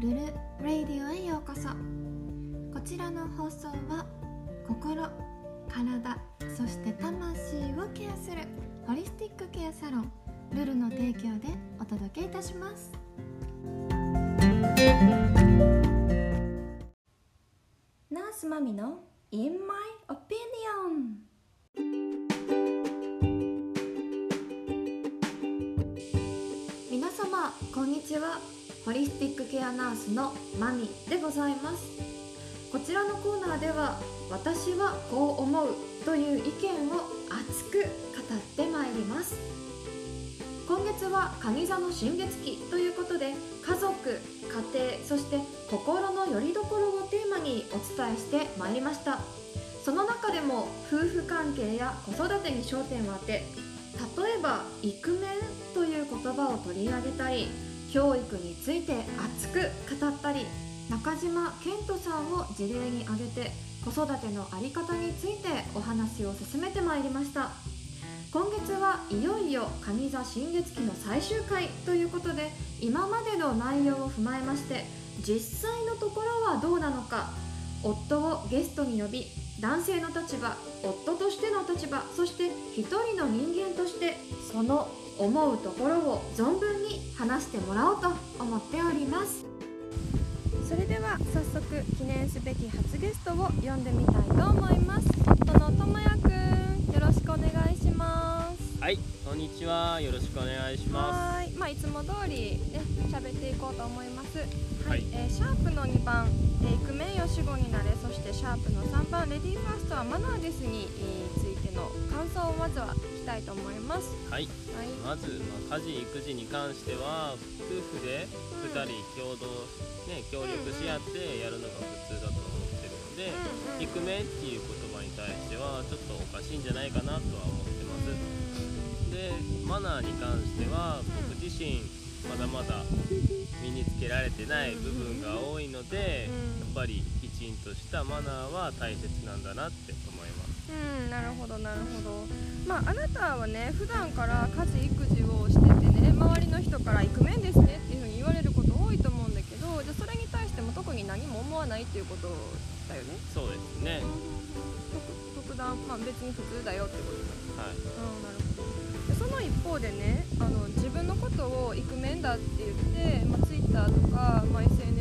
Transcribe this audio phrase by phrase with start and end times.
[0.00, 0.22] ルル・ラ
[0.62, 1.70] ディオへようこそ。
[2.72, 4.06] こちらの放送は
[4.68, 5.08] 心
[5.68, 6.16] 体
[6.56, 8.42] そして魂をケアする
[8.86, 10.12] ホリスティックケアサロン
[10.52, 11.48] ルルの提供で
[11.80, 12.92] お届けいたします。
[18.08, 19.00] ナースマミの
[19.32, 19.76] In My
[20.06, 21.16] Opinion
[26.88, 28.57] 皆様こんにちは。
[28.88, 31.84] ホリスティックケアナースのマミでございます。
[32.72, 35.74] こちらのコーナーでは私はこう思う
[36.06, 39.34] という意見を熱く語ってまいります。
[40.66, 44.18] 今月は蟹座の新月期ということで家族家
[44.72, 45.38] 庭そして
[45.70, 49.18] 心の拠り所をテーマにお伝えしてまいりました。
[49.84, 57.50] その中でも夫婦関係や子育てに焦点を当て例えばイクメンという言葉を取り上げたり
[57.92, 59.60] 教育について熱く
[60.00, 60.46] 語ったり
[60.90, 63.50] 中島健人さんを事例に挙げて
[63.84, 67.50] 子育ての在り方についてお話を進めてまいりました。
[68.30, 74.84] 今月はいよいよ蟹座新月期の最終回ということで今までの内容を踏まえまして
[75.26, 77.30] 実際のところはどうなのか
[77.82, 79.26] 夫をゲストに呼び
[79.60, 84.18] 男性の立場夫としての立場そして一人の人間として
[84.52, 89.44] その思うところを存分に話してもらおうと思っております。
[90.68, 91.62] それでは早速
[91.96, 95.08] 記念すべき初ゲストを呼んでみたいと思います。
[95.26, 98.82] 夫のともやくんよろしくお願いします。
[98.82, 100.00] はい、こんにちは。
[100.00, 102.80] よろしくお願いしまはーいまあいつも通りね
[103.10, 104.38] 喋っていこうと思います。
[104.38, 105.04] はい、はい。
[105.12, 106.28] えーシャープの2番、
[106.62, 114.10] えー、イクメンよ死後になれそしてシャープの3番レディーファーストはマナーですに、えーついての感想をまずは聞きたいと思いますす。
[114.30, 115.38] はい、はいまず、
[115.70, 118.26] まあ、家事育児に関しては夫婦で
[118.66, 119.46] 2人共同、
[120.10, 121.78] ね、協力し合ってやるのが
[122.10, 129.12] 普通だと思ってるので、うんうんっていう言葉に対してはちょっとおかしいんじゃないかなとは思ってます。
[129.12, 129.32] で、
[129.66, 131.82] マナーに関しては僕自身
[132.28, 132.82] まだまだ
[133.62, 139.97] 身につけられてない部分が多いので、うんやっぱりきちんとしたマナーは大切なんだなって。
[140.68, 142.26] うんなるほどなるほど
[142.66, 152.28] まああなたはね普段から家事育児をしててね周りの人から「イクメンですね」っていうふうに言われること多いと思うんだけどじゃあそれに対しても特に何も思わないっていうこと
[152.88, 154.02] だよねそうですね。
[155.34, 157.76] 特特段まあ別に普通だよってことだはい。
[157.76, 158.68] うんなるほど
[159.08, 164.97] でその一方でねあの自分のことをイクメンだって言って、まあ、Twitter とか、まあ、SNS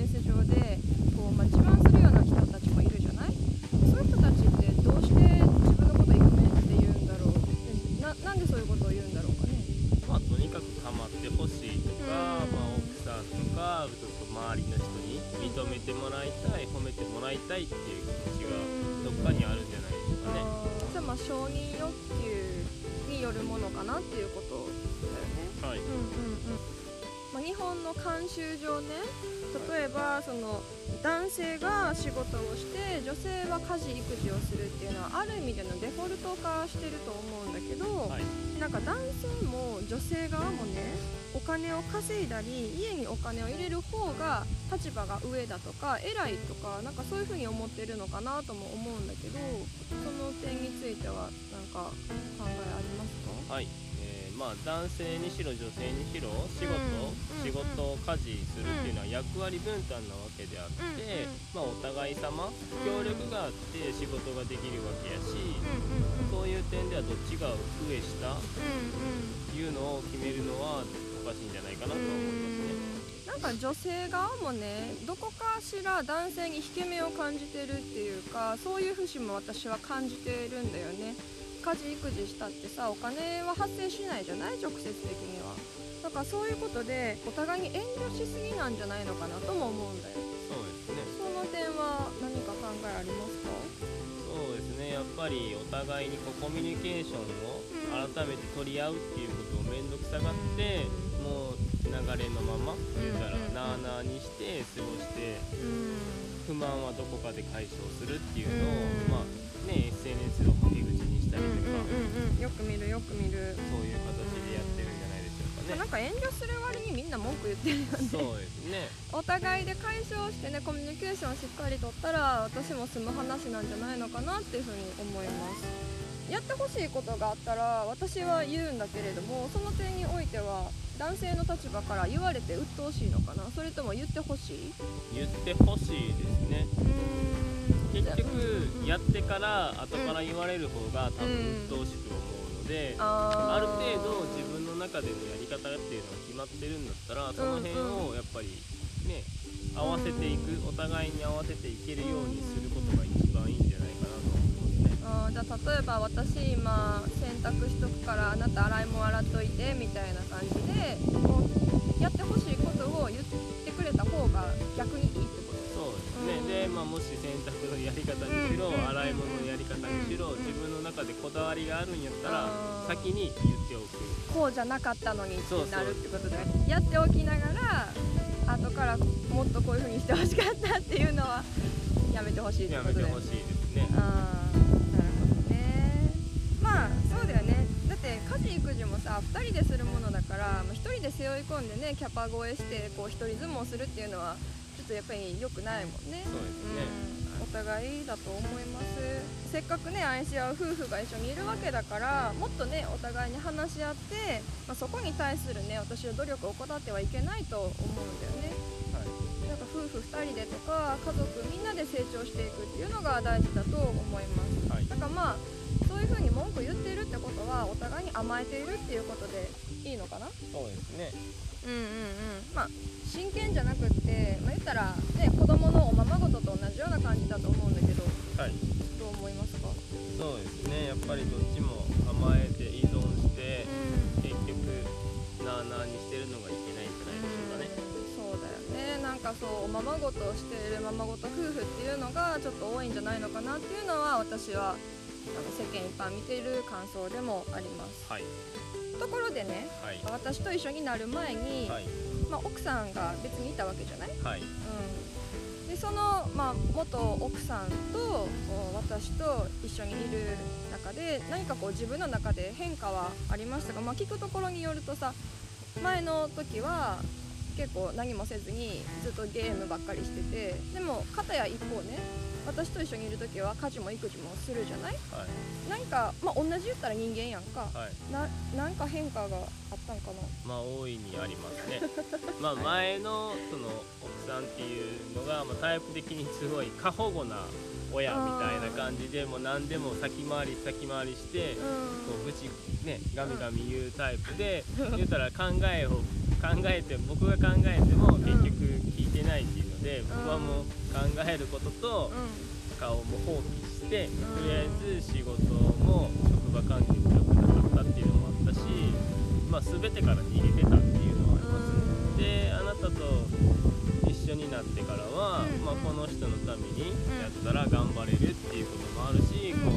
[38.79, 38.97] か男
[39.41, 40.81] 性も女性側もね
[41.33, 49.37] お金を稼いだり家にお金を入れる方が立場が上だとか偉いとかなんかそういう風に思ってるのかなとも思うんだけど
[50.03, 51.31] その点についてはなん
[51.73, 51.91] か考
[52.39, 53.53] えありますか？
[53.53, 53.67] はい。
[54.37, 62.49] まあ、男性にしろ女性にしろ仕事、うん仕事家事するっていうのは役割分担なわけであって、うんまあ、お互い様
[62.83, 65.37] 協力があって仕事ができるわけやし、
[66.29, 67.53] そういう点ではどっちが
[67.87, 68.41] 上下
[69.55, 70.83] いうのを決めるのは
[71.23, 73.07] おかしいんじゃないかなとは思いますね。
[73.27, 81.13] なんか女性側もねどこかしら男性に引け目を感じてるっていうかそういう節も私は感じてるんだよね
[81.67, 84.55] 家事育児したってさお金は発生しないじゃない？
[84.63, 85.51] 直接的には。
[86.01, 90.15] だからそういうことでお互いに遠慮しすぎなんじゃないのかなとも思うんだよ
[90.47, 91.03] そうですね。
[91.19, 93.51] その点は何か考えありますか？
[94.31, 94.93] そうですね。
[94.95, 97.59] やっぱりお互いにこうコミュニケーションを
[98.15, 100.87] 改めて取り合うっていうことを面倒くさがって
[101.19, 103.53] もう流れのまま言うたらうん。
[103.53, 105.99] なあなあにして過ごしてうん。
[106.47, 109.11] 不満はどこかで解消するっていうのうん。
[109.11, 110.71] をまあね SNS をは
[115.87, 117.87] なんか遠慮する割にみんな文句言ってるよね。
[118.11, 118.89] そうですね。
[119.13, 125.63] お互いで解消してねコミュニケーションをしっかりとったら私も済む話なんじゃないのかなっていうふうに思います。
[126.29, 130.67] やってほしいことがあったら私は言うんだけれどもその点においては
[130.99, 133.43] 男性の立場から言われて鬱陶しいのかな。
[133.55, 134.73] それとも言ってほしい？
[135.15, 136.67] 言ってほしいですね。
[137.93, 142.19] 結局やってから後から言われる方が多分鬱陶しく思
[142.59, 143.55] うので、あー。
[143.55, 144.56] ある程度自分の
[144.87, 148.47] 中でのやり方っていうのが決まってるんだったらその辺をやっぱり
[149.03, 149.19] ね
[149.75, 154.95] 合わせていくお互いに合わせていけるようにすることが一番いいんじゃないかなと思いますね。
[154.97, 163.23] じゃあ例えば私今洗濯しとくからあなた洗い物洗っといてみたいな感じでこうやってほしいことを言っ
[163.67, 164.47] てくれた方が
[164.77, 172.49] 逆にいいってことそうですね、で、まあ、もし洗濯のやり方にしろ、うん洗い物のやり方にしろ、うん自分の中でこだわりがあるんやったら
[172.87, 173.33] 先に言っ
[173.67, 174.33] ておく。
[174.33, 176.37] こうじゃなかったのにってなるってことで
[176.67, 177.47] やっておきなが
[178.47, 181.43] ら後からもっとこういう風にしてほしかったっていうのは
[182.13, 183.87] やめてほしいってことでやめてほしいですね。
[183.93, 184.57] あー
[184.95, 186.11] なるほどね。
[186.61, 187.65] まあそうだよね。
[187.89, 194.35] だって家事育児もさ2人でするものだから1人で背負い込んでねキャパ超えしてこう一人相撲するっていうのは
[194.77, 196.23] ちょっとやっぱり良くないもんね。
[196.25, 196.85] そうですね。
[197.16, 197.16] うん、お
[197.47, 198.85] 互いだと思います。
[199.51, 207.79] せっかくね愛し合う夫婦が一緒にいるわけだからもっとねお互いに話し合って、まあ、そこに対するね私は努力を怠ってはいけないと思うん
[208.19, 208.51] だよね。
[208.93, 209.49] はい。
[209.49, 214.73] なんか夫婦2人でとか家族みんなで成長していくっていうのが大事だと思います。
[214.73, 214.87] はい。
[214.87, 215.35] だからまあ
[215.87, 219.49] そういう風に文句言っているってことはお互いに甘えているっていうことで
[219.89, 220.27] いいのかな？
[220.27, 221.11] そうですね。
[221.65, 221.87] うんうんうん。
[222.53, 222.69] まあ
[223.07, 225.31] 真剣じゃなくって、まあ、言ったらね
[239.99, 244.77] そうおままごとをしているままごと夫婦っていうのがちょっと多いんじゃないのかなっていうのは私はあの
[245.51, 248.05] 世間一般見ている感想でもあります。
[248.11, 248.23] はい。
[248.99, 249.99] ところでねはい。
[250.11, 251.85] 私と一緒になる前に、はい。
[252.29, 254.41] まあ、奥さんが別にいたわけじゃない、はい。
[254.41, 258.27] うん、でその、まあ、元奥さんと
[258.75, 260.37] 私と一緒にいる
[260.71, 265.13] 中で何かこう自分の中で変化はありましたか、まあ、聞くところによるとさ
[265.81, 266.97] 前の時は
[267.57, 271.97] 結構何もせずにずっとゲームばっかりしててでも片や一方ね
[272.45, 274.93] 私と一緒にいる時は家事も育児もするじゃない？
[275.11, 275.69] はい。
[275.69, 277.67] なんか、まあ、同じ言ったら人間やんか。
[277.73, 278.13] はい。
[278.13, 279.39] ななんか変化があ
[279.75, 280.21] ったんかな？
[280.47, 281.81] まあ大いにありますね。
[282.39, 283.67] まあ前のその
[284.01, 287.35] 奥さんっていうのが、まあ、タイプ的にすごい過保護な
[287.91, 291.61] 親みたいな感じでもう何でも先回り先回りしてこ
[292.17, 292.49] うう愚痴
[292.85, 294.63] ねガミガミ言うタイプで
[294.95, 295.43] 言ったら考
[295.73, 295.99] えを
[296.41, 298.55] 考えて僕が考えても結局
[298.95, 302.11] 聞いてないっていうので僕はもう考えることと
[302.79, 304.45] 顔も放棄してとん。
[304.45, 305.41] りあえず仕事
[305.83, 308.59] も職場環境も良くなかったっていうのもあったし
[309.49, 312.17] まあ全てから逃げてたっていうのはあります。
[312.17, 313.25] であなたと
[314.07, 315.65] 一緒になってからは、うん。
[315.65, 316.93] まあ、この人のためにん。
[317.19, 319.71] やったら頑張れるっていうこともあるし、うん。
[319.71, 319.76] こ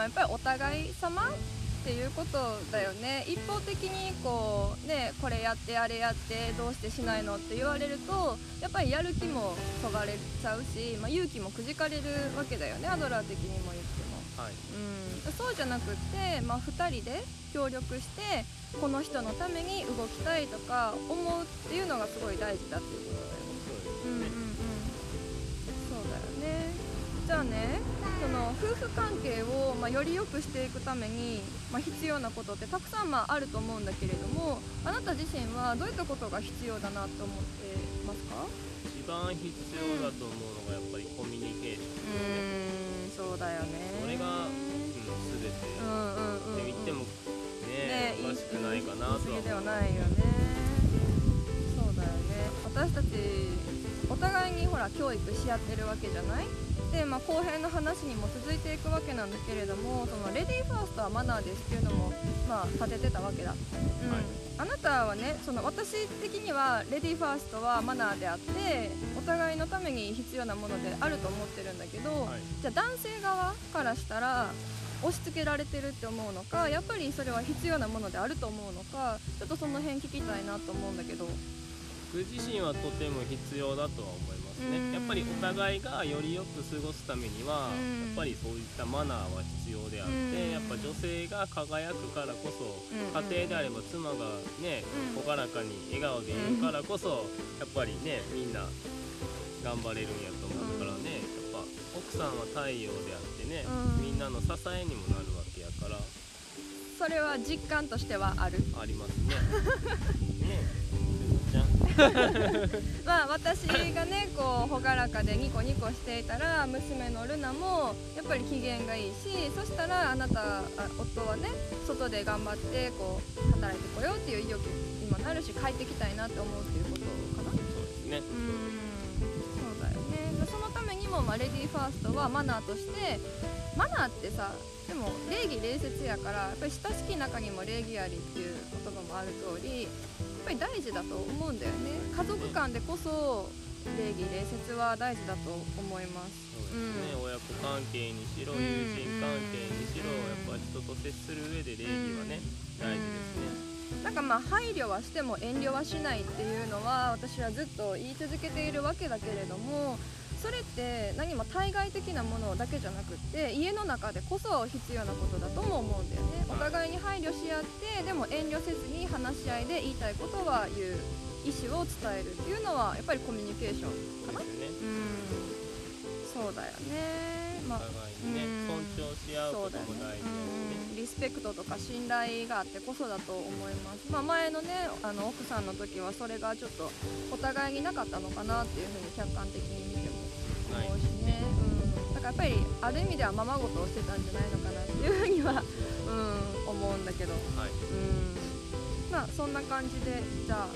[0.00, 2.38] まあやっぱりお互い様っていうこと
[2.72, 3.24] だよね。
[3.28, 12.02] 一方的にこうねこれやってあれやってどうしてしないのって言われるとやっぱりやる気もそがれちゃうし、まあ、勇気もくじかれる
[12.36, 12.88] わけだよね。
[12.88, 14.42] アドラー的にも言っても。
[14.42, 14.54] はい。
[14.54, 18.44] うん、そうじゃなくって、まあ、2人で協力して
[18.80, 24.28] この人のために動きたいとか思うっていうのがすごい大事だっていうことだよね。
[24.28, 24.50] うん。
[25.92, 26.72] そうだよね。
[27.26, 27.80] じゃあね
[28.20, 31.40] その夫婦関係を、まあ、より良くしていくために、
[31.72, 37.74] まあ、必要なことってたくさん、まあ、あると思うんだけれどもあなた自身はどういったことが必要だなと思って
[38.06, 38.44] ますか？
[38.84, 41.86] 一番必要だと思うのがやっぱりコミュニケーション。
[41.86, 43.80] うーんそうだよね。
[44.00, 44.52] それが、うん、
[45.40, 45.56] 全て。
[45.80, 50.22] うんうんって言ってもねねおかしくないかなとはではないよね。
[51.74, 52.50] そうだよね。
[52.64, 53.06] 私たち
[54.08, 56.46] お互いにほら教育し合ってるわけじゃない？
[56.92, 62.12] で、まあ、後編の話にも続いていくわけなんだけれどもそのレディーファーストはマナーですっていうのも、
[62.48, 64.12] まあ、立ててたわけだ、うん。
[64.12, 64.24] はい。
[64.58, 72.40] あなたはねその私的にはレディーファーストはマナーであってお互いのために必要なものであると思ってるんだけど、はい。
[72.60, 74.50] じゃあ男性側からしたら
[75.02, 81.26] 押し付けられてるって思うのかやっぱりそれは必要なものであると思うのかちょっとその辺聞きたいなと思うんだけど。
[82.12, 84.92] 僕自身はとても必要だとは思いますね、うん。
[84.92, 88.06] やっぱりお互いがよりよく過ごすためには、うん。
[88.08, 90.50] やっぱりそういったマナーは必要であって、うん。
[90.50, 93.26] やっぱ女性が輝くからこそ、うん。
[93.28, 94.16] 家庭であれば妻が
[94.60, 94.84] ね
[95.16, 95.24] うん。
[95.24, 97.26] 朗らかに笑顔でいるからこそ、
[97.58, 98.66] やっぱりねみんな
[99.64, 101.20] 頑張れるんやと思うからね、
[101.52, 101.64] やっぱ
[101.96, 104.04] 奥さんは太陽であってね、うん。
[104.04, 105.98] みんなの支えにもなるわけやから
[106.98, 109.34] それは実感としてはあるありますね。
[110.46, 110.79] ね
[111.50, 111.64] ちゃん
[113.04, 120.62] まあ私がねこう朗らかでニコニコしていたら娘のルナもやっぱり機嫌がいいしそしたらあなたあ
[120.98, 121.48] 夫はね
[121.86, 127.50] 外で頑張ってこう働いてこようっていう意欲にもなるし帰ってきたいなって思うっていうことかな。
[127.50, 128.18] そうですね。
[128.18, 128.80] うーん
[129.58, 130.46] そうだよね。
[130.50, 133.20] そのためにも、まあ、レディーファーストはマナーとして
[133.76, 134.52] マナーってさ
[134.88, 138.54] でも礼儀礼節やからやっぱり親しき中にも礼儀ありっていう
[138.84, 139.86] 言葉もある通り
[140.40, 142.00] ぱり大事だと思うんだよね。
[142.16, 143.48] 家族間でこそ
[143.96, 146.50] 礼儀礼節は大事だと思います。
[146.52, 150.28] そうですね、親子関係にしろ、うん友人関係にしろ、うん。
[150.28, 151.84] やっぱり人と接する上で礼儀
[152.18, 152.40] はね、
[152.78, 154.04] 大事ですね。
[154.04, 159.98] なんかまあ配慮はしても遠慮はしないっていうのは私はずっと言い続けているわけだけれども
[160.40, 166.46] それって何も対外的なものだけじゃなくって家の中でこそ必要なことだとも思うんだよね。
[166.48, 170.96] お互いに配慮し合ってでも遠慮せずに話し合いで言いたいことは言う
[171.44, 173.90] 意思を伝えるっていうのはやっぱりコミュニケーション
[174.26, 174.40] かな？
[174.40, 174.48] そう
[176.40, 176.44] ん。
[176.44, 177.62] そうだよね。
[177.68, 178.84] まあお互いにね、うん。
[178.96, 180.30] 尊重し合うそうだよねことも大事ですね。
[180.54, 180.60] うん
[181.00, 184.68] リスペクトとか信頼があってこそだと思います、まあ、前のね
[185.02, 186.90] あの奥さんの時はそれがちょっと
[187.32, 189.89] お互いになかったのかなっていうふうに客観的に
[190.86, 191.42] 思うしね、
[192.08, 195.62] うん、だからやっぱりある意味ではままごとをしてたんじゃないのかなっていうふうには、
[196.06, 197.70] うん、思うんだけど、はい。
[197.70, 197.74] う
[199.10, 200.68] ん、まあそんな感じでじゃあ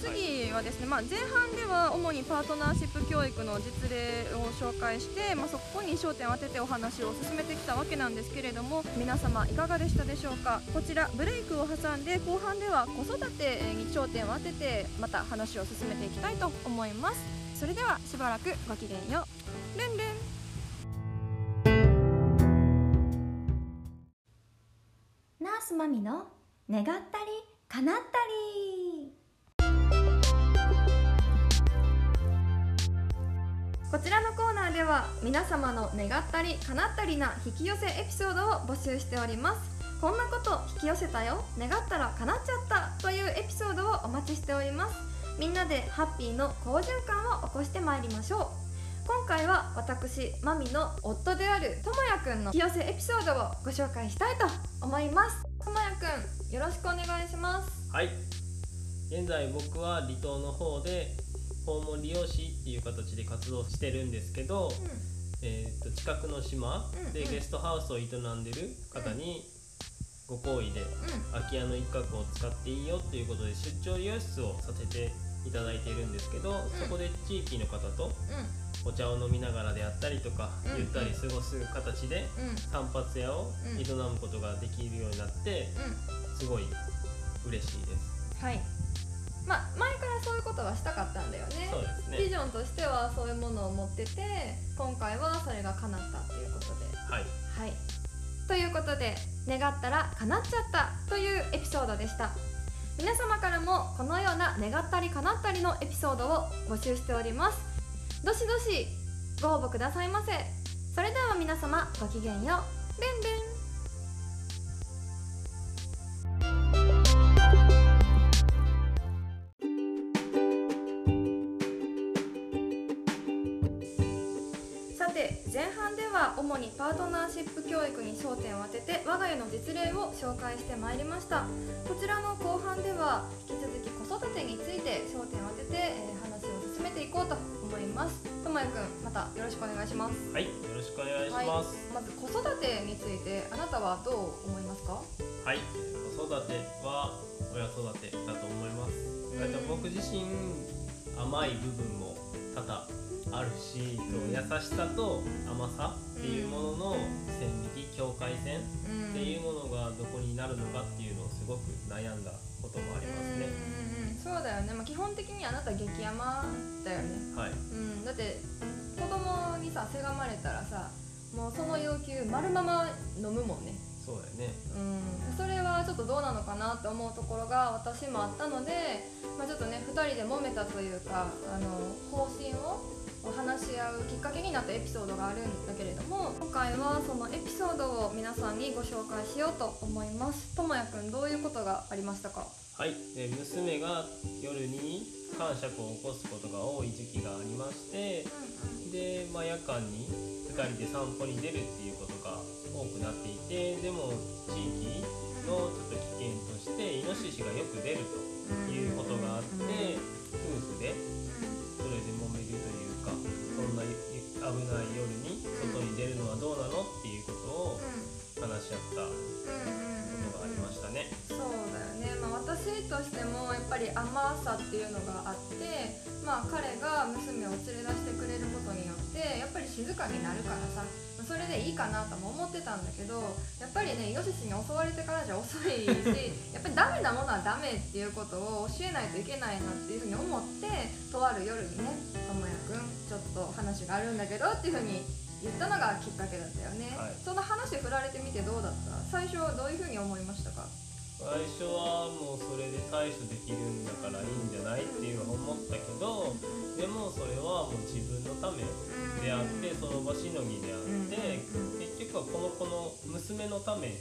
[0.00, 10.62] 次はですね、まあ、前半では主にパートナーシップ教育の実例を紹介して、まあ、そこに焦点を当ててお話を進めてきたわけなんですけれども皆様いかがでしたでしょうか？
[10.72, 17.16] こちらブレイクを挟んで後半では子育てに焦点を当ててまた話を進めていきたいと思います。
[17.58, 19.37] それではしばらくごきげんよう
[19.76, 20.06] ルンルン。
[25.40, 26.28] ナースマミの
[26.70, 26.98] 願ったり
[27.68, 29.12] 叶ったり
[33.90, 39.78] こちらのコーナーでは皆様の願ったり叶ったりな引き寄せエピソードを募集しております。
[40.00, 41.44] こんなこと引き寄せたよ。
[41.58, 44.94] 願ったら叶っちゃったというエピソードをお待ちしております。
[45.38, 48.67] みんなでハッピーの好循環を起こしてまいりましょう。
[49.08, 54.44] 今回は私マミの夫であるともやくんの引き寄せエピソードをご紹介したいと
[54.84, 55.42] 思います。
[55.64, 56.04] ともやく
[56.50, 57.90] んよろしくお願いします。
[57.90, 58.10] はい。
[59.10, 61.16] 現在僕は離島の方で
[61.64, 64.70] 訪問利用師っていう形で活動してるんですけど、
[65.40, 67.32] えー、と近くの島でうんうん。
[67.32, 69.46] ゲストハウスを営んでる方に
[70.26, 70.82] ご好意で
[71.32, 75.10] 空き家の一角を使っていいよっていうことで出張利用室をさせて
[75.46, 78.12] いただいているんですけど、そこで地域の方と
[78.84, 80.78] お茶を飲みながらであったりとか、うん。
[80.78, 82.26] ゆったり過ごす形で
[82.72, 83.80] 単発屋をうん。
[83.80, 85.68] 営むことができるようになって
[86.38, 86.64] すごい
[87.46, 88.42] 嬉しいです。
[88.42, 88.60] はい。
[89.46, 91.68] まあ前からそういうことはしたかったんだよね。
[91.70, 92.18] そうですね。
[92.18, 96.96] ビジョンとしてはそういうものを持ってて今回はそれが叶ったっていうことで。
[96.96, 97.22] はい。
[97.58, 97.72] はい。
[98.46, 99.16] ということで
[99.46, 102.30] 願ったら叶っちゃったというエピソードでした。
[102.98, 107.67] 皆様からもこのような願ったり叶ったりのエピソードを募集しております
[108.24, 108.88] どしどし
[109.40, 110.32] ご応募くださいませ。
[110.92, 113.00] それでは皆様ごきげんよう。
[113.00, 113.48] ルンルン
[124.98, 131.46] さて前半では主にパートナーシップ教育に焦点を当てて我が家の実例を紹介してまいりました。
[131.86, 137.57] こちらの後半では引き続き子育てについて焦点を当てて、え話を進めていこうと
[138.58, 140.32] 思いますともやくんまたよろしくお願いします。
[140.32, 141.78] はいよろしくお願いします。
[141.94, 145.02] まず子育てについてあなたはどう思いますか？
[145.44, 145.58] はい、
[146.18, 147.14] 子育ては
[147.54, 148.92] 親育てだと思います。
[149.68, 150.26] 僕自身
[151.16, 152.16] 甘い部分も
[152.54, 152.88] 多々
[153.30, 154.34] あるし、うん。
[154.34, 156.96] 優しさと甘さっていうものの
[157.38, 158.60] 線引き境界線
[158.90, 159.10] うん。
[159.10, 163.46] っていうものがどこになるのかっていうのをすごく悩んだこともありますね。
[163.82, 163.87] うん
[164.28, 166.44] そうだよね、まあ、基本的にあなた激甘
[166.84, 167.34] だよね。
[167.34, 168.40] はい、うん、だって
[169.00, 170.90] 子供にさせがまれたらさ
[171.34, 173.72] もうその要求丸まま飲むもんね。
[174.04, 174.54] そうだよね。
[174.76, 175.36] うん。
[175.36, 179.04] それはちょっとどうなのかなって思うところが私もあったので、
[179.38, 181.68] まあ、ちょっとね2人で揉めたというかあの
[182.10, 182.80] 方針を
[183.28, 190.56] こう話し合うきっかけになったエピソードがあるんだけれども今回はそのエピソードを皆さんにご紹介しようと思います。
[190.56, 192.48] ともやくんどういうことがありましたか？
[192.78, 194.06] はい、で娘が
[194.40, 195.04] 夜に
[195.36, 198.24] 感触を起こすことが多い時期がありまして
[198.88, 200.08] で、まあ、夜間に
[200.48, 202.40] 2人で散歩に出るっていうことが
[202.72, 204.08] 多くなっていてでも
[204.48, 205.04] 地域
[205.44, 207.98] のちょっと危険としてイノシシがよく出る
[208.48, 210.94] ということがあって夫婦で
[211.78, 213.12] それで揉めるというか
[213.56, 213.82] そんな
[214.48, 217.80] 危ない夜に外に出るのはどうなのっていうことを
[218.40, 219.12] 話し合ったこ
[220.32, 221.10] とがありましたね。
[221.28, 230.86] そうだよね、まあ、私としてもやっぱり甘さっていうのがあって、まあ、彼が娘を連れ出してくれることによってやっぱり静かになるからさ
[231.28, 233.20] それでいいかなとも思ってたんだけど
[233.60, 235.92] やっぱりねイノシシに襲われてからじゃ遅いし
[236.56, 240.66] やっぱりダメなものはダメっていうことを教えないといけないなっていうふうに思って
[241.12, 241.90] とある夜にね
[242.26, 245.04] 「ともやくんちょっと話があるんだけど」っていうふうに
[245.42, 247.14] 言ったのがきっかけだったよね、はい。
[247.24, 248.90] その話振られてみてどうだった？
[249.12, 250.66] 最初はどういうふうに思いましたか？
[251.18, 251.26] 最
[251.58, 256.32] 初はもうそれで対処できるんだからいいんじゃないっていうのは思ったけど
[256.78, 258.62] でもそれはもう自分のため
[259.20, 261.42] であってその場しのぎであって
[261.98, 263.98] 結局はこの子の娘のため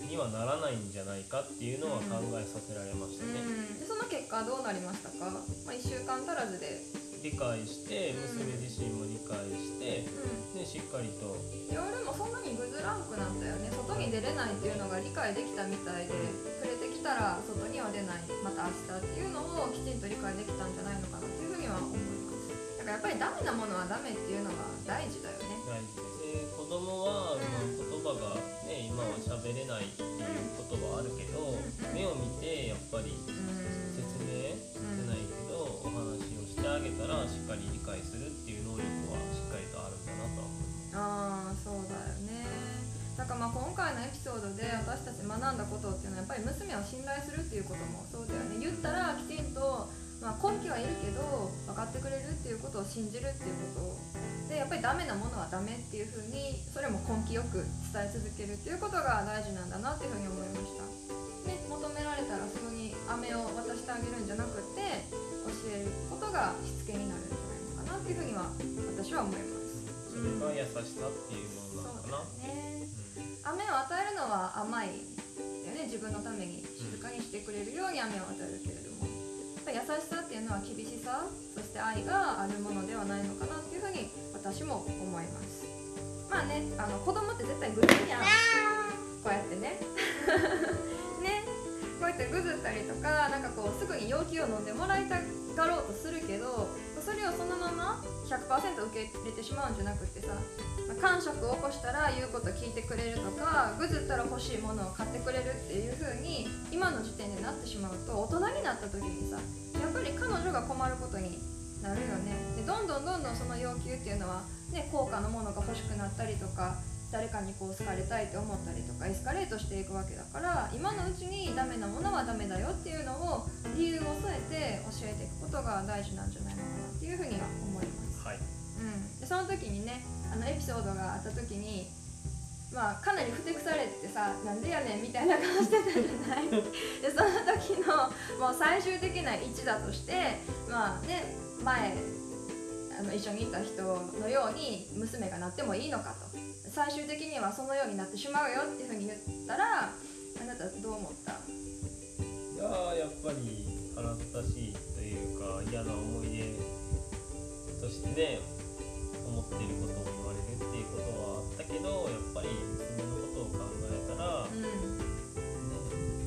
[0.00, 0.10] うん。
[0.10, 3.38] にはならないんじゃないかっていうのは考えさせられましたね。
[3.86, 6.82] その結果どうなりましたか、まあ、1週間足らずで、
[7.22, 10.02] 理解して娘自身も理解して
[10.56, 11.38] うでしっかりと。
[11.38, 13.70] ん、夜もそんなにぐずらんくなったよね。
[13.70, 16.14] 外に出れないっていうのが理解できたみたいで
[17.02, 18.22] たら外には出ない。
[18.44, 22.06] また明日っていうのをきちんと理解できたんじゃないのかなっていうふうには思いま
[22.38, 22.80] す。
[22.80, 25.52] だからやっぱりダメなものはダメっていうのが大事だよね。
[25.68, 31.58] 大事で子供は、まあ、言葉がね今は喋れないっていうことはあるけど
[31.92, 33.34] 目を見てやっぱりうん
[33.98, 40.94] 説明じゃないけどお話をしてあげたらしっかり理解するっていう能力はしっかりとあるんだなとは思います。
[40.94, 42.46] ああそうだよね
[43.20, 48.56] だからまあ今回のエピソードで私たち学んだことっていうのはやっぱり娘を信頼するっていうこともそうだよね。
[48.56, 49.92] 言ったらきちんと、
[50.24, 53.92] まあ、根拠はいるけど分かってくれるっていうことを信じるっていうこ
[54.48, 57.60] とでやっぱりダメなものはダメっていうふうにそれも根気よく
[57.92, 60.88] 伝え続けるっていうことが大事なんだなっていうふうに思いました。
[61.44, 65.04] で求められたらすぐに飴を渡してあげるんじゃなくて
[65.44, 68.48] 教えることがしつけになるんじゃないのかなっていうふうには
[68.96, 69.60] 私は思います。
[70.08, 72.48] それが優しさっていうものなのかな。
[72.48, 72.79] ね
[73.50, 75.02] うん飴を与えるのは甘い
[75.64, 75.84] だよね。
[75.86, 79.10] 自分のために静かにしてくれるように飴を与えるけれども。
[79.10, 85.66] やっぱり優しさっていうのは厳しさそして愛があるものではないのかなっていうふうに私も思います。
[86.30, 88.22] まあねあの子供って絶対グズやん。
[89.22, 89.80] こうやってね。
[91.20, 91.44] ね。
[92.00, 95.20] こうやってグズったりとかなんかこうすぐに要求を飲んでもらいた
[95.54, 96.68] がろうとするけど
[97.00, 100.28] それをそのまま100%受け入れてしまうんじゃなくてさ
[101.00, 109.36] 感触を起こしたら言うこと聞いてくれるとかぐずったら欲しいものを買ってくれるっていう風に今の時点でなってしまうと大人になった時にさ
[109.80, 111.38] やっぱり彼女が困ることに
[111.82, 112.36] なるよね。
[112.56, 116.76] でどんどんどんどんその要求っていうのは、ね、高価なものが欲しくなったりとか
[117.10, 126.79] 誰かにこう好かれたいって思ったりとかエスカレートしていくわけだから今のうちにダメなものはダメだよっていうのを理由を添えて教えていくことが大事なんじゃないのかな。
[127.00, 128.20] っていうふうには思います。
[128.26, 128.36] はい。
[128.36, 131.88] うん、でその時にねあのエピソードがあった時に
[132.72, 136.48] まあかなりふてくされてさなんでやねんみたいな顔してたじゃない？
[137.00, 140.36] でその時のもう最終的な一打として
[140.68, 141.34] まあね
[141.64, 141.94] 前
[142.98, 143.82] あの一緒にいた人
[144.20, 146.38] のように娘がなってもいいのかと
[146.70, 149.90] 最終的にはそのようになってしまうよっていうふうに言ったら
[150.40, 151.32] あなたどう思った？
[151.32, 151.34] い
[152.58, 156.39] やーやっぱり腹立たしいというか嫌な思い出
[157.80, 158.40] としてね
[159.24, 165.00] 思っていることを言われるっていうことはあったけどやっぱり娘のことを考えたら、ね、うん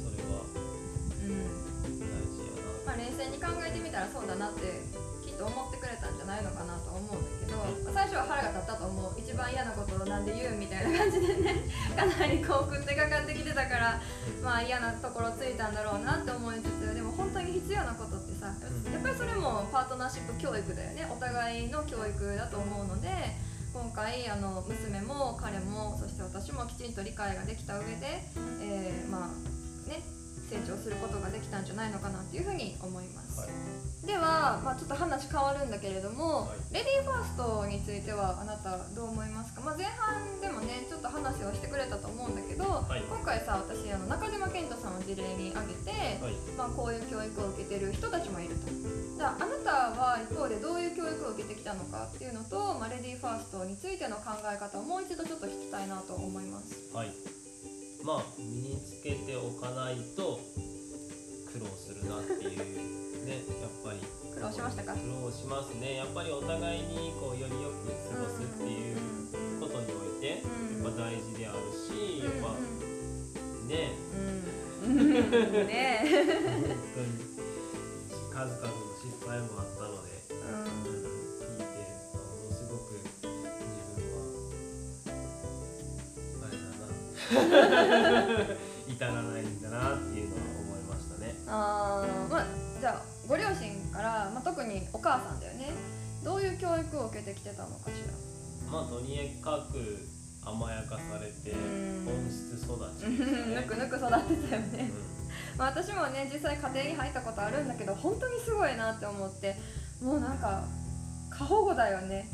[0.01, 1.45] それはうん
[1.85, 2.89] 大事やな。
[2.89, 4.81] まあ、冷静に考えてみたらそうだなって
[5.21, 9.13] きっと思ってくれたんじゃないのかなと思うんだけど、まあ最初は腹が立ったと思う。
[9.21, 14.01] 一番嫌なことをなんで言うみたいな感じでね かなりこう食ってかかってきてたから
[14.41, 21.07] まあ嫌なところついたんだろうなって思いつつでも本当に必要なことってさやっぱりそれもパートナーシップ教育だよね。
[21.11, 23.07] お互いの教育だと思うので
[23.73, 28.23] 今回あの娘も彼もそして私もきちんと理解ができた上で、
[28.61, 30.01] えーまあね
[30.49, 36.75] 成長することができたたんじゃないのかなっていうふうに思います、はいでは、まあ、ちょっと話変わるんだけれども、はい。
[36.75, 43.01] レディーファーストについてはあなたどう思いますか、まあ、前半でもねちょっと話をしてくれたと思うんだけど、はい。
[43.07, 46.35] 今回さ私あの中島健人さんを事例に挙げて、はい。
[46.57, 48.67] まあ、こういう教育を受けてる人たちもいると。
[48.67, 56.91] じゃああなたは一方でどういう教育を受けてきたのかっていうのと、まあ、レディーファーストについての考え方をもう一度ちょっと聞きたいなと思います。
[56.93, 57.11] はい。
[58.03, 60.41] まあ身につけておかないと
[61.53, 62.57] 苦労するなっていう
[63.25, 63.99] ねやっぱり。
[64.33, 64.93] 苦労しましたか？
[64.93, 65.95] 苦労しますね。
[65.97, 68.97] やっぱりお互いにこうよりよく過ごすっていう
[69.61, 70.47] ことにおいてやう
[70.81, 70.81] ん。
[70.81, 72.57] っぱ大事であるしやっぱ
[73.69, 73.93] ね。
[74.83, 74.91] うん。
[74.91, 74.97] うん。
[74.97, 74.97] う
[75.63, 76.01] んね。
[76.03, 77.07] え本当に
[78.33, 80.65] 数々の失敗もあったのでうん。
[80.65, 81.77] 聞いて
[82.11, 82.17] も
[82.49, 83.29] のすごく自
[83.95, 84.17] 分は
[86.41, 86.65] あれだ
[88.47, 88.55] な
[91.53, 92.45] あーまあ
[92.81, 95.69] じゃあご両親から、まあ、特にお母さんだよね。
[96.23, 98.71] どういう教育を受けてきてたのかしら？
[98.71, 100.07] まあとにかく
[100.45, 102.05] 甘やかされてうん。
[102.05, 103.03] 本質育ち。
[103.53, 104.89] ぬくぬく育ってたよね、
[105.57, 109.55] まあ、私もね実際家庭に入ったことあるんだけど本当にすごいなって思って
[110.01, 110.63] もうなんか
[111.29, 112.27] 過保護だよね。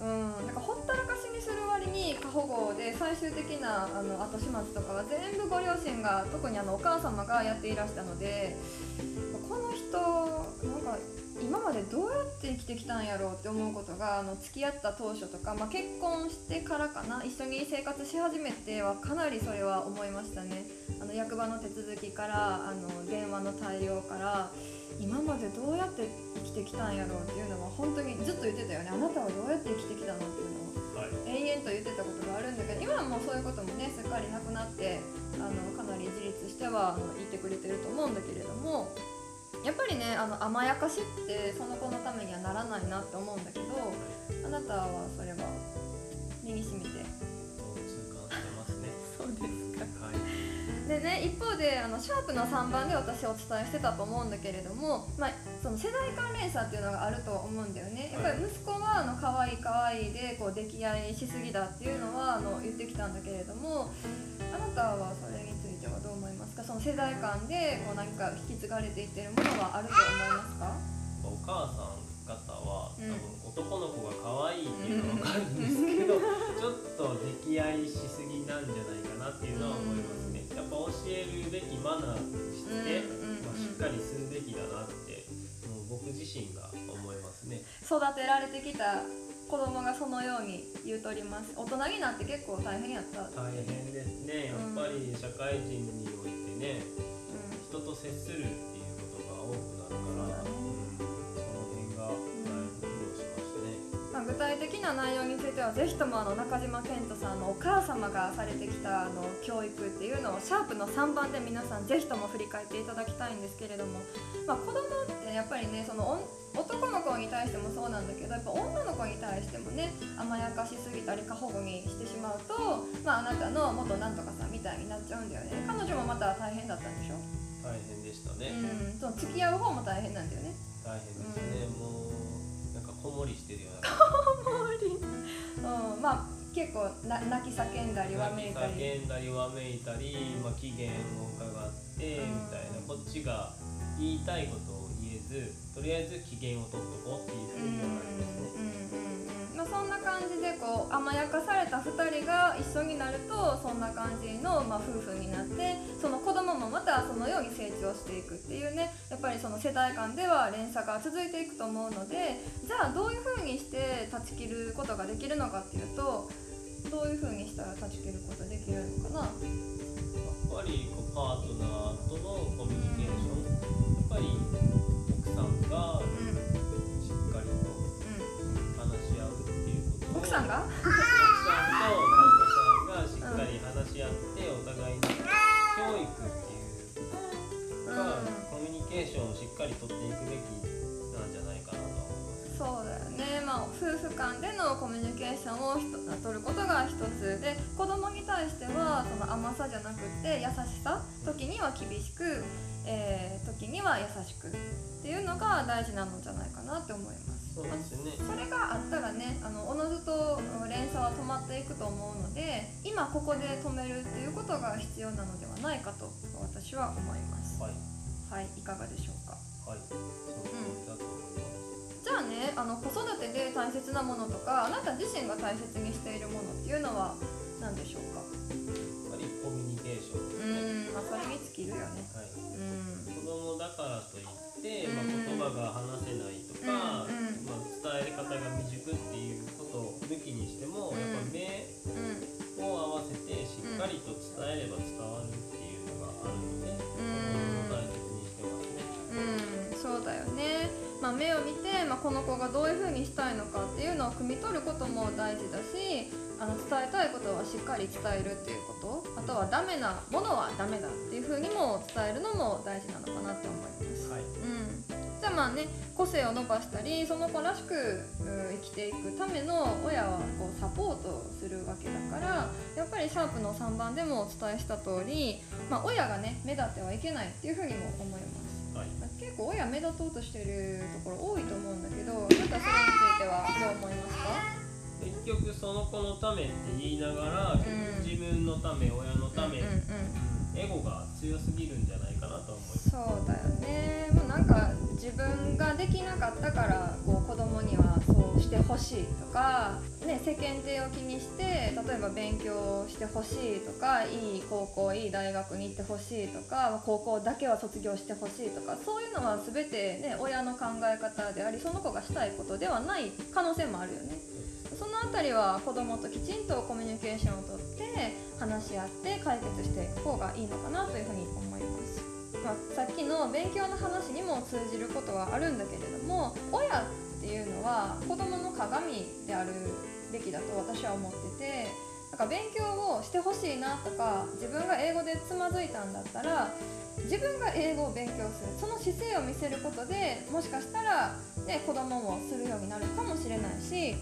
[0.00, 8.56] うん、なんかほったらかしにする割に過保護で最終的なあの後始末とかは全部ご両親が特にあのお母様がやっていらしたので
[9.48, 9.98] この人
[10.66, 10.98] なんか
[11.40, 20.66] 今までどうやって生きてきたんやろうって思うことがあの付き合った当初とか、まあ、結婚してからかな一緒に生活し始めてはかなりそれは思いましたね。
[21.00, 24.50] あの役場の手続きからあの電話の対応から
[24.98, 28.90] 今までどうやって生きてきたんやろうっていうのは本当にずっと言ってたよね。
[28.92, 30.67] あなたはどうやって生きてきたのっていうのは。
[31.26, 35.00] 延々と言ってたことがあるんだけど今はもうそういうこともねすっかりなくなって
[35.36, 38.88] あのかなり自立してはあの言ってくれてると思うんだけれども
[39.64, 43.66] やっぱりねあの甘やかしってその子のためにはならないなって思うんだけど
[44.46, 45.36] あなたはそれは
[46.42, 46.88] 身にしみて
[50.88, 55.30] でね一方であのシャープの3番で私お伝えしてたと思うんだけれども、まあ、
[55.62, 58.10] その世代間連鎖っていうのがあると思うんだよね。
[58.10, 63.92] やっぱり息子はあの可愛い可愛いでこう溺愛しすぎだっていうのはあの言ってきたんだけれども
[64.50, 66.64] あなたはそれについてはどう思いますか？
[66.64, 70.08] その世代間でこう何か引き継がれていってるものはあると思い
[70.40, 70.72] ますか？
[71.22, 73.12] お母さん方はうん。
[73.58, 80.27] 多分男の子が可愛いっていうのは分かるんですけど、ちょっと溺愛しすぎなんじゃないかなっていうのは思います。
[80.27, 80.27] ね。
[80.58, 83.06] やっぱ教えるべきマナーとして、
[83.46, 85.22] まあ、しっかりするべきだなって
[85.70, 87.62] もう僕自身が思いますね。
[87.86, 89.06] 育てられてきた
[89.46, 91.54] 子供がそのように言うとります。
[91.54, 94.50] 大人になって結構大変やった、大変ですね。
[94.50, 100.42] やっぱり社会人においてね、う人と接するっていうことが多くなるから、
[104.18, 114.00] まあ、具体的な内容についてはぜひともあの中島健人さんのお母様がされてきたあの教育っていうのをシャープの3番で皆さんぜひとも振り返っていただきたいんですけれども、
[114.44, 114.82] まあ、子供っ
[115.22, 116.18] てやっぱりねその
[116.56, 125.62] 男の子に対してもそうなんだけどやっぱ女の子に対してもね甘やかしすぎたり過保護にしてしまうと、まあ、あなたの元なんとかさんみたいになっちゃうんだよね。
[125.64, 127.14] 彼女もまた大変だったんでしょ、
[127.62, 128.50] 大変でしたね。
[128.50, 130.50] うん、その付き合う方も大変なんだよね。
[130.82, 131.68] 大変ですね。
[131.78, 132.17] もうなんか
[133.02, 133.88] 子守りしてるような。
[135.94, 138.72] うん、まあ結構な泣き叫んだりわめいたり。
[138.74, 140.94] 叫んだりわめいたり、まあ、機嫌を
[141.36, 142.34] 伺ってうん。
[142.34, 143.52] みたいなこっちが
[143.98, 148.87] 言いたいことを言えずとりあえず機嫌を取っとこうっていうふうにはなりますね。
[149.70, 166.30] そんな感じでこう甘やかされた2人が一緒になるとそんな感じの、まあ、夫婦になってその子供もまたそのように成長していくっていうねやっぱりその世代間では連鎖が続いていくと思うのでじゃあどういうふうにして断ち切ることができるのかっていうと
[166.90, 169.07] どういうふうにしたら断ち切ることできるのか
[213.08, 217.60] で今ここで止めるっていうことが必要なのではないかと私は思います。
[217.60, 217.72] はい。
[218.28, 219.32] はいいかがでしょうか？
[219.64, 219.80] はい。
[222.04, 227.14] じゃあねあの子育てで大切なものとかあなた自身が大切にしているものっていうのは
[227.60, 228.20] 何でしょうか？
[228.20, 228.28] や
[229.16, 232.04] っぱりコミュニケーションですうね、んまあそれに尽きるよね。
[232.12, 233.08] はい、うん。
[233.08, 234.28] 子供だからといっ
[234.60, 234.96] て、うん。
[234.96, 238.77] まあ、言葉が話せないとか、まあ、伝え方が未熟
[243.98, 247.02] りと伝えれば伝わるっていうのがあるので、う
[247.66, 248.86] 大切にしてますね。
[249.10, 249.78] うん。
[249.78, 250.70] そうだよね、
[251.02, 259.04] まあ、目を見て、まあ、この子がどういう風にしたいのかっていうのを汲み取ることも大事だしあの伝えたいことはしっかり伝えるっていうこと。
[259.16, 264.08] あとはダメなものはダメだっていう風にも伝えるのも大事なのかなって思います。
[264.10, 267.74] はい、うん、じゃあまあね個性を伸ばしたりその子らしく
[268.20, 278.48] うん生きていくための親はこうサポートするわけだからやっぱりシャープの3番でもお伝えした通り、まあ、親がね目立ってはいけないっていうふうにも思います。
[278.78, 284.58] はい、結構親目立とうとしてるところ多いと思うんだけどあなたそれについてはどう思いますか？
[285.02, 287.58] 結局その子のためって言いながら、ん。
[288.06, 290.58] 自分のため親のため、うんうんうん。
[290.58, 292.90] エゴが強すぎるんじゃないかなと思います。
[292.90, 314.37] そうだよねもうなんか自分ができなかったからこう子供にはそうしてほしいとか、ね、世間体を気にして例えば勉強してほしいとかいい高校いい大学に行ってほしいとか高校だけは卒業してほしいとかそういうのは全て、ね、親の考え方でありその子がしたいことではない可能性もあるよね。
[315.08, 322.04] あたりは子供ときちんとコミュニケーションをとって話し合って解決していく方がいいのかなというふうに思います。
[322.44, 326.84] まあ、さっきの勉強の話にも通じることはあるんだけれども親っ
[327.22, 329.52] ていうのは子供の鏡である
[330.12, 331.66] べきだと私は思ってて
[332.10, 332.64] なんか勉強
[332.98, 336.52] をしてほしいなとか自分が英語でつまずいたんだったら
[337.04, 341.16] 自分が英語を勉強するその姿勢を見せることでもしかしたら、
[341.46, 343.96] ね、子供もするようになるかもしれないし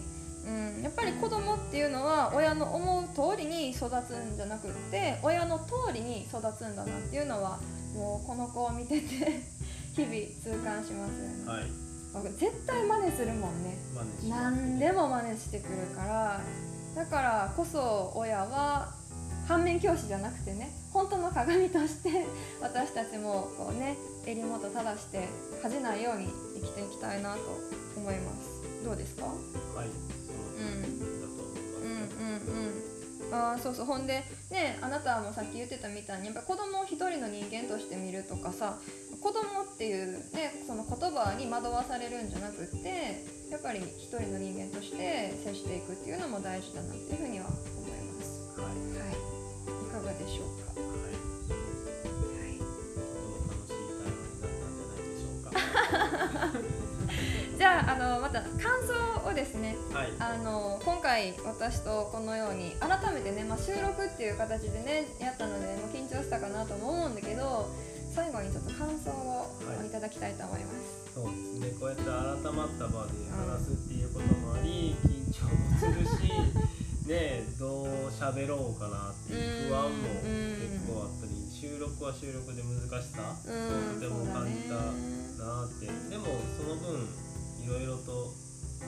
[0.47, 7.59] うん、やっぱり子供っていうのは親の思う通りに育つんじゃなくって親の通りに育つんだなっていうのは
[7.93, 9.05] もうこの子を見てて
[9.93, 11.63] 日々痛感しますよね、はい、
[12.13, 13.77] 僕絶対真似するもんね。
[14.29, 16.39] 何でも真似してくるから
[16.95, 18.93] だからこそ親は
[19.47, 22.25] 反面教師じゃなくてね本当の鏡として
[22.61, 25.27] 私たちもこうね襟元正して
[25.61, 27.39] 恥じないように生きていきたいなと
[27.97, 28.57] 思います。
[28.85, 29.25] どうですか？
[29.25, 29.31] は
[29.83, 29.87] い、
[33.31, 38.79] あそうそうほんでねあなたもさっき言ってたみたいにやっぱ子供を一人の人間として見るとかさ
[39.21, 47.55] 子供っていうねその言葉に惑わされるんじゃなくってやっぱり一人の人間として接していくっていうのも大事だなっていうふうには思
[47.95, 48.59] います。
[48.59, 49.17] はい、はい、
[49.87, 50.66] いかがでしょうか。
[58.07, 67.67] のまた感想をですねはい、あの今回私とこのように改めてね、まあ、収録っていう形でねやったので、まあ、緊張したかなとも思うんだけど
[68.13, 71.13] 最後にちょっと感想をはいいただきたいと思います。
[71.13, 71.69] そうですね。
[71.79, 76.33] こうやって改まった場で話すっていうこともあり、緊張もするし、
[77.05, 84.81] ね、どう喋ろうかなっていう不安も結構あったり、収録は収録で難しさをうんとても感じた
[85.45, 85.85] なって。
[85.85, 86.25] でも
[86.57, 87.05] その分
[87.67, 88.31] いろいろと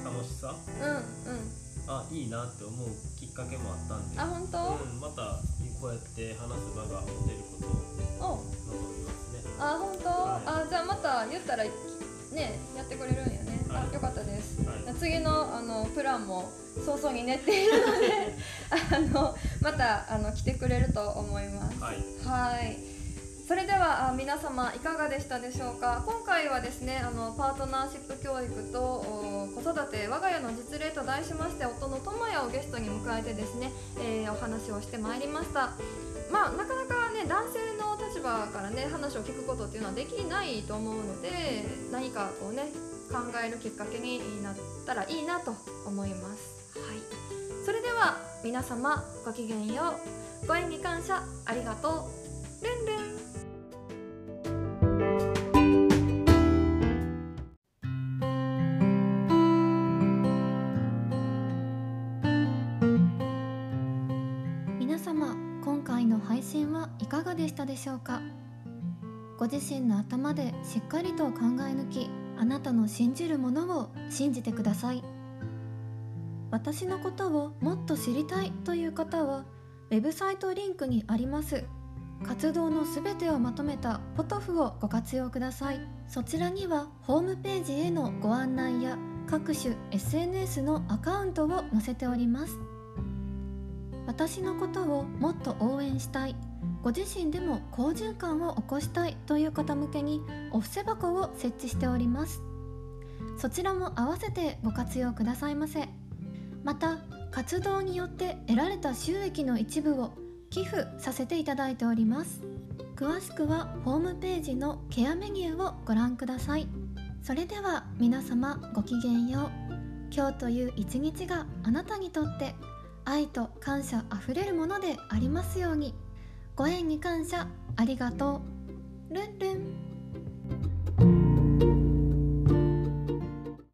[0.08, 1.52] 楽しさ、うんうん。
[1.86, 2.88] あいいなって思う
[3.20, 4.18] きっかけもあったんで。
[4.18, 5.44] あ本当、うん、また
[5.82, 7.68] こうやって話す場が持てるこ
[8.20, 8.38] とをお。
[8.38, 8.44] 望
[8.96, 9.44] みますね。
[9.60, 10.64] あ本当、はい。
[10.64, 11.70] あじゃあまた言ったらね
[12.78, 13.84] やってくれるんやね、はい。
[13.92, 14.96] あよかったです、はい。
[14.98, 16.50] 次のあのプランも
[16.86, 18.38] 早々に練っているので
[18.96, 21.80] あのまたあの来てくれると思います。
[22.26, 22.99] はい。
[23.50, 26.04] それでは皆様いかがでしたでしょうか？
[26.06, 29.04] 今回はですねあのパートナーシップ教育と
[29.56, 35.72] 子育て我が家の実例と題しまして夫の智也をゲストに迎えてですね、えーお話をしてまいりました。
[36.32, 42.70] まあなかなかね男性の立場からね話を聞くことっていうのはできないと思うので何かこうね
[43.12, 45.56] 考えるきっかけになったらいいなと
[45.88, 46.78] 思います。
[46.78, 47.66] はい。
[47.66, 49.96] それでは皆様ごきげんよ
[50.44, 50.48] う。
[50.48, 52.12] ご縁に感謝ありがと
[52.62, 52.64] う。
[52.64, 53.29] ルンルン。
[64.80, 68.22] 皆様今回の配信はいかがでしたでしょうか？
[69.38, 75.04] ご自身の頭でしっかりと考え抜きあなたの信じるものを信じてください。
[76.52, 79.46] 私のことをもっと知りたいという方は
[79.92, 81.64] ウェブサイトリンクにあります
[82.24, 85.80] 活動のすべてをまとめたポトフをご活用ください。
[86.08, 92.58] そちらにはホームページへのご案内や各種 SNS のアカウントを載せております。
[94.06, 96.36] 私のことをもっと応援したい。
[96.84, 99.16] ご自身でも好循環を起こしたい。
[99.26, 102.42] という方向けにお布施箱を設置しております。
[103.38, 105.88] そちらも合わせてご活用くださいませ。
[106.64, 106.98] また
[107.32, 110.12] 活動によって得られた収益の一部を
[110.50, 112.42] 寄付させていただいております。
[112.96, 116.68] 詳しくはホームページのケアメニューをご覧ください。
[117.22, 119.52] それでは皆様ごきげんよう。
[120.12, 122.56] 今日という一日があなたにとって
[123.06, 125.94] 愛と感謝あふれるものでありますように。
[126.56, 128.42] ご縁に感謝ありがと
[129.10, 129.14] う。
[129.14, 129.89] ルンルン。